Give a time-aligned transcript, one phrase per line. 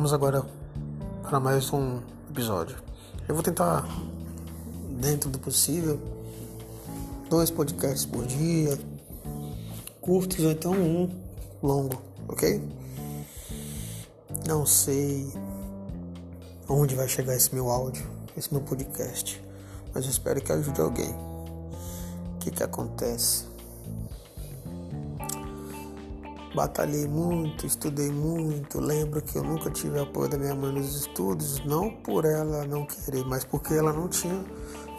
[0.00, 0.42] Vamos agora
[1.24, 2.00] para mais um
[2.30, 2.78] episódio.
[3.28, 3.86] Eu vou tentar,
[4.98, 6.00] dentro do possível,
[7.28, 8.78] dois podcasts por dia,
[10.00, 11.06] curtos ou então um
[11.62, 12.66] longo, ok?
[14.48, 15.30] Não sei
[16.66, 19.44] onde vai chegar esse meu áudio, esse meu podcast,
[19.92, 21.12] mas eu espero que ajude alguém.
[21.12, 23.44] O que que acontece?
[26.54, 28.80] Batalhei muito, estudei muito.
[28.80, 32.84] Lembro que eu nunca tive apoio da minha mãe nos estudos, não por ela não
[32.84, 34.44] querer, mas porque ela não tinha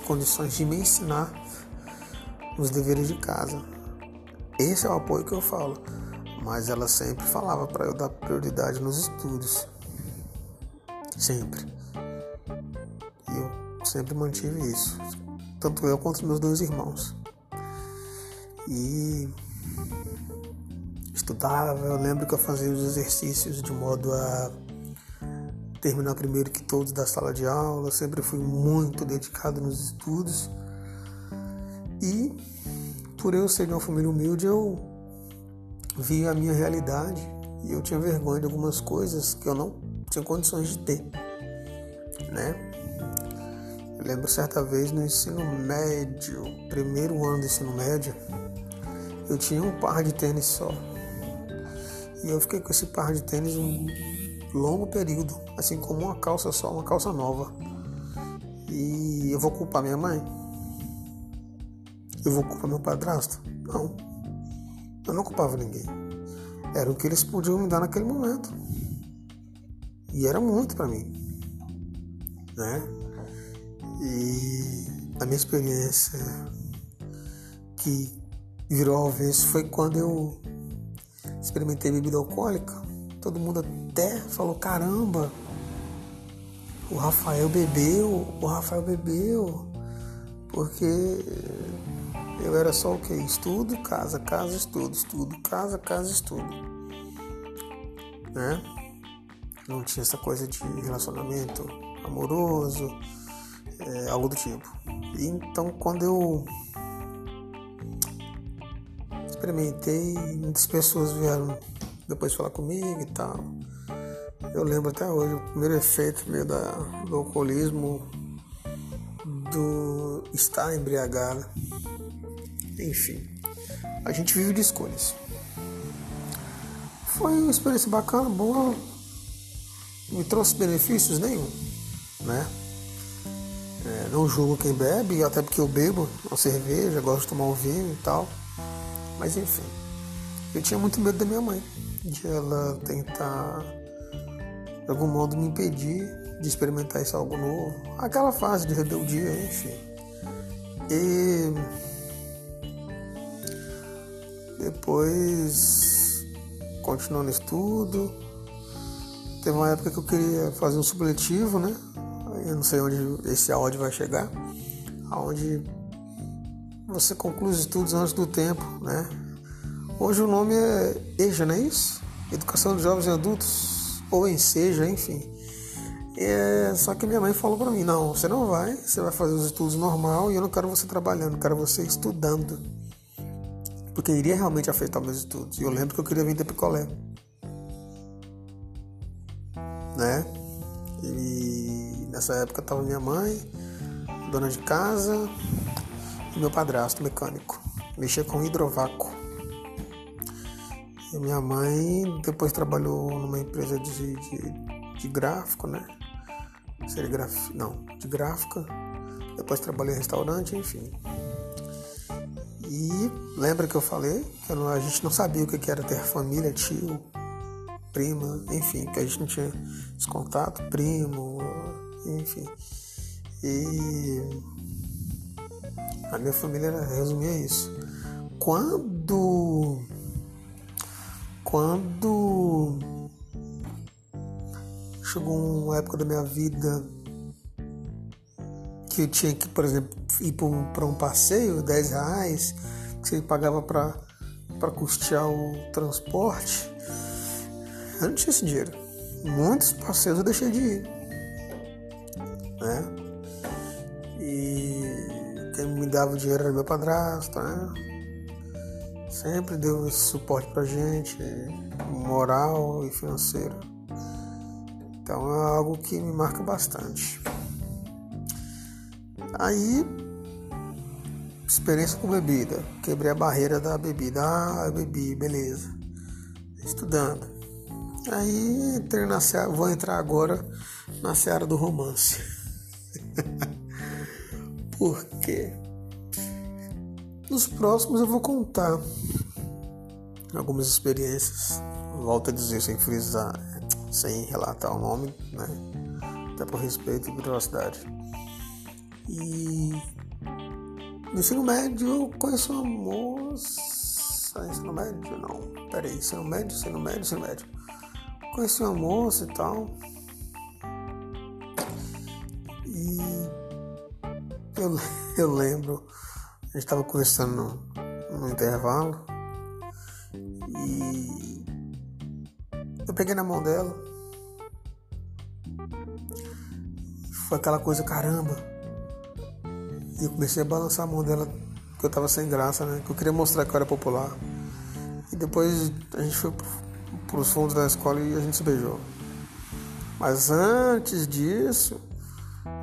[0.07, 1.31] condições de me ensinar
[2.57, 3.61] os deveres de casa.
[4.57, 5.77] Esse é o apoio que eu falo.
[6.43, 9.67] Mas ela sempre falava para eu dar prioridade nos estudos.
[11.17, 11.65] Sempre.
[13.29, 14.97] E eu sempre mantive isso.
[15.59, 17.15] Tanto eu quanto meus dois irmãos.
[18.67, 19.29] E
[21.31, 24.51] estudava, eu lembro que eu fazia os exercícios de modo a
[25.79, 30.49] terminar primeiro que todos da sala de aula, eu sempre fui muito dedicado nos estudos.
[32.02, 32.35] E
[33.17, 34.77] por eu ser de uma família humilde, eu
[35.97, 37.21] vi a minha realidade
[37.63, 39.75] e eu tinha vergonha de algumas coisas que eu não
[40.09, 41.02] tinha condições de ter,
[42.31, 42.55] né?
[43.97, 48.13] Eu lembro certa vez no ensino médio, primeiro ano do ensino médio,
[49.29, 50.91] eu tinha um par de tênis só.
[52.23, 53.88] E eu fiquei com esse par de tênis um
[54.53, 57.52] longo período, assim como uma calça só, uma calça nova.
[58.69, 60.22] E eu vou culpar minha mãe?
[62.23, 63.42] Eu vou culpar meu padrasto?
[63.64, 63.95] Não.
[65.08, 65.86] Eu não culpava ninguém.
[66.75, 68.53] Era o que eles podiam me dar naquele momento.
[70.14, 71.11] E era muito para mim.
[72.55, 72.83] Né?
[74.02, 74.88] E
[75.19, 76.19] a minha experiência
[77.77, 78.11] que
[78.69, 80.42] virou ao avesso foi quando eu
[81.42, 82.81] experimentei bebida alcoólica,
[83.20, 85.32] todo mundo até falou: caramba,
[86.89, 89.65] o Rafael bebeu, o Rafael bebeu,
[90.49, 90.86] porque
[92.43, 93.14] eu era só o que?
[93.14, 96.71] Estudo, casa, casa, estudo, estudo, casa, casa, estudo.
[98.33, 98.61] Né?
[99.67, 101.65] Não tinha essa coisa de relacionamento
[102.04, 102.89] amoroso,
[103.80, 104.67] é, algo do tipo.
[105.17, 106.45] Então quando eu
[109.41, 111.57] experimentei, muitas pessoas vieram
[112.07, 113.43] depois falar comigo e tal.
[114.53, 116.71] Eu lembro até hoje, o primeiro efeito meu da,
[117.07, 118.07] do alcoolismo,
[119.52, 121.43] do estar embriagado.
[122.77, 123.27] Enfim,
[124.05, 125.15] a gente vive de escolhas.
[127.08, 128.75] Foi uma experiência bacana, boa,
[130.09, 131.50] me trouxe benefícios nenhum,
[132.21, 132.47] né?
[133.85, 137.53] É, não julgo quem bebe, até porque eu bebo uma cerveja, gosto de tomar um
[137.53, 138.27] vinho e tal.
[139.21, 139.62] Mas enfim,
[140.56, 141.62] eu tinha muito medo da minha mãe,
[142.04, 143.63] de ela tentar
[144.83, 146.09] de algum modo me impedir
[146.42, 147.75] de experimentar isso algo novo.
[148.00, 149.77] Aquela fase de rebeldia, enfim.
[150.89, 151.54] E
[154.57, 156.25] depois
[156.81, 158.12] continuando estudo.
[159.44, 161.75] Teve uma época que eu queria fazer um supletivo, né?
[162.48, 164.31] Eu não sei onde esse áudio vai chegar.
[165.12, 165.62] Aonde
[166.91, 169.09] você conclui os estudos antes do tempo, né?
[170.00, 172.01] Hoje o nome é EJA, não é isso?
[172.31, 175.21] Educação de Jovens e Adultos, ou ENSEJA, enfim.
[176.18, 179.33] É, só que minha mãe falou para mim, não, você não vai, você vai fazer
[179.33, 182.59] os estudos normal e eu não quero você trabalhando, quero você estudando.
[183.94, 185.59] Porque iria realmente afetar meus estudos.
[185.59, 186.88] E eu lembro que eu queria vir ter picolé.
[189.97, 190.25] Né?
[191.03, 193.39] E nessa época tava minha mãe,
[194.31, 195.29] dona de casa,
[196.36, 197.62] e meu padrasto mecânico.
[197.97, 199.12] Mexia com hidrovácuo.
[201.13, 205.86] E minha mãe depois trabalhou numa empresa de, de, de gráfico, né?
[206.88, 208.65] Serigrafia, não, de gráfica.
[209.36, 210.91] Depois trabalhei em restaurante, enfim.
[212.63, 216.53] E lembra que eu falei que a gente não sabia o que era ter família,
[216.53, 217.00] tio,
[217.91, 219.51] prima, enfim, que a gente não tinha
[219.97, 221.39] esse contato, primo,
[222.06, 222.47] enfim.
[223.44, 224.21] E
[226.12, 227.72] a minha família resumia isso.
[228.39, 229.81] Quando.
[231.44, 232.78] Quando
[235.04, 236.83] chegou uma época da minha vida
[238.89, 239.89] que eu tinha que, por exemplo,
[240.22, 242.56] ir para um passeio, 10 reais,
[243.01, 246.72] que você pagava para custear o transporte,
[248.00, 248.72] eu não tinha esse dinheiro.
[249.24, 251.00] Muitos passeios eu deixei de ir.
[255.61, 257.73] Quem me dava dinheiro era meu padrasto, né?
[259.11, 261.17] Sempre deu esse suporte pra gente,
[261.91, 263.59] moral e financeiro.
[264.95, 267.21] Então é algo que me marca bastante.
[269.37, 269.85] Aí,
[271.47, 272.63] experiência com bebida.
[272.81, 274.21] Quebrei a barreira da bebida.
[274.23, 275.69] Ah, eu bebi, beleza.
[276.65, 277.27] Estudando.
[278.11, 280.43] Aí entrei na seara, vou entrar agora
[281.03, 282.17] na seara do romance.
[284.81, 285.54] Por quê?
[287.30, 288.81] Nos próximos eu vou contar
[290.33, 291.62] algumas experiências.
[291.98, 293.31] Volto a dizer sem frisar,
[293.92, 295.48] sem relatar o nome, né?
[296.33, 297.80] Até por respeito e privacidade.
[299.07, 299.72] E
[301.13, 304.48] no ensino médio eu conheço uma moça.
[304.50, 305.16] Ensino médio?
[305.19, 305.69] Não.
[305.69, 307.45] Peraí, ensino médio, ensino médio, ensino médio.
[308.33, 309.69] Conheci uma moça e tal.
[312.66, 313.20] E
[314.61, 314.79] eu,
[315.17, 315.85] eu lembro,
[316.43, 317.61] a gente estava conversando
[318.11, 319.05] no, no intervalo
[320.13, 321.45] e
[322.87, 323.75] eu peguei na mão dela.
[327.27, 328.35] Foi aquela coisa, caramba.
[329.99, 331.25] E eu comecei a balançar a mão dela,
[331.71, 332.81] porque eu tava sem graça, né?
[332.85, 334.11] Que eu queria mostrar que eu era popular.
[335.11, 336.33] E depois a gente foi
[337.07, 338.79] para os fundos da escola e a gente se beijou.
[339.99, 341.79] Mas antes disso,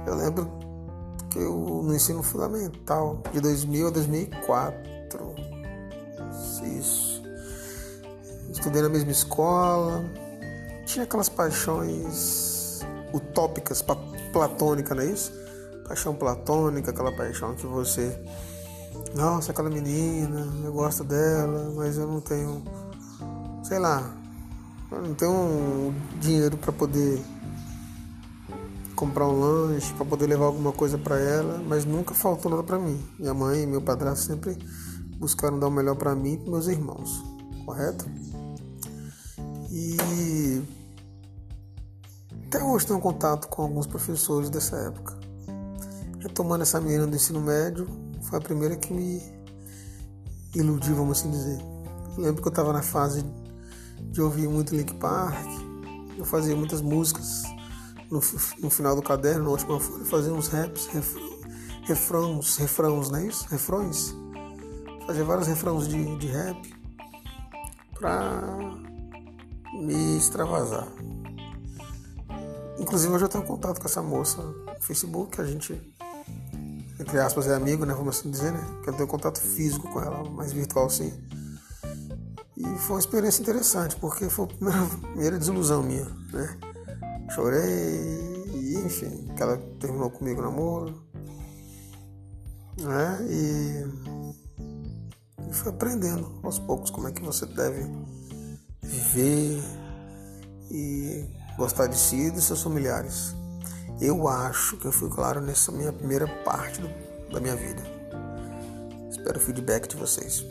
[0.07, 0.58] eu lembro que
[1.37, 4.89] eu no ensino fundamental, de 2000 a 2004,
[6.79, 7.23] isso.
[8.51, 10.05] Estudei na mesma escola,
[10.87, 12.81] tinha aquelas paixões
[13.13, 13.85] utópicas,
[14.33, 15.33] platônicas, não é isso?
[15.87, 18.19] Paixão platônica, aquela paixão que você.
[19.15, 22.63] Nossa, aquela menina, eu gosto dela, mas eu não tenho.
[23.63, 24.15] Sei lá,
[24.91, 27.23] eu não tenho dinheiro para poder
[28.99, 32.81] comprar um lanche, para poder levar alguma coisa para ela, mas nunca faltou nada para
[32.81, 33.01] mim.
[33.17, 34.59] Minha mãe e meu padrasto sempre
[35.19, 37.23] buscaram dar o melhor para mim e para meus irmãos,
[37.65, 38.05] correto?
[39.71, 40.61] E
[42.49, 45.17] até hoje tenho contato com alguns professores dessa época.
[46.19, 47.87] Retomando essa menina do ensino médio,
[48.23, 49.23] foi a primeira que me
[50.57, 51.61] iludiu, vamos assim dizer.
[52.17, 53.25] Eu lembro que eu estava na fase
[54.11, 55.47] de ouvir muito Link Park.
[56.17, 57.45] Eu fazia muitas músicas
[58.11, 58.21] no,
[58.61, 60.89] no final do caderno, na última folha, fazia uns raps,
[61.85, 63.47] refrões, refrões, não é isso?
[63.49, 64.15] Refrões.
[65.07, 66.75] Fazia vários refrões de, de rap
[67.99, 68.41] pra
[69.73, 70.89] me extravasar.
[72.79, 75.81] Inclusive eu já tenho contato com essa moça no Facebook, a gente,
[77.01, 77.93] entre aspas, é amigo, né?
[77.93, 78.65] Vamos assim dizer, né?
[78.83, 81.13] Que eu tenho contato físico com ela, mais virtual sim.
[82.57, 86.59] E foi uma experiência interessante, porque foi a primeira, primeira desilusão minha, né?
[87.31, 91.03] Chorei, e, enfim, que ela terminou comigo o namoro,
[92.81, 93.19] né?
[93.29, 93.85] E,
[95.49, 97.87] e fui aprendendo aos poucos como é que você deve
[98.83, 99.63] viver
[100.71, 101.27] e
[101.57, 103.35] gostar de si e de seus familiares.
[104.01, 106.89] Eu acho que eu fui claro nessa minha primeira parte do,
[107.33, 107.83] da minha vida.
[109.11, 110.47] Espero o feedback de vocês.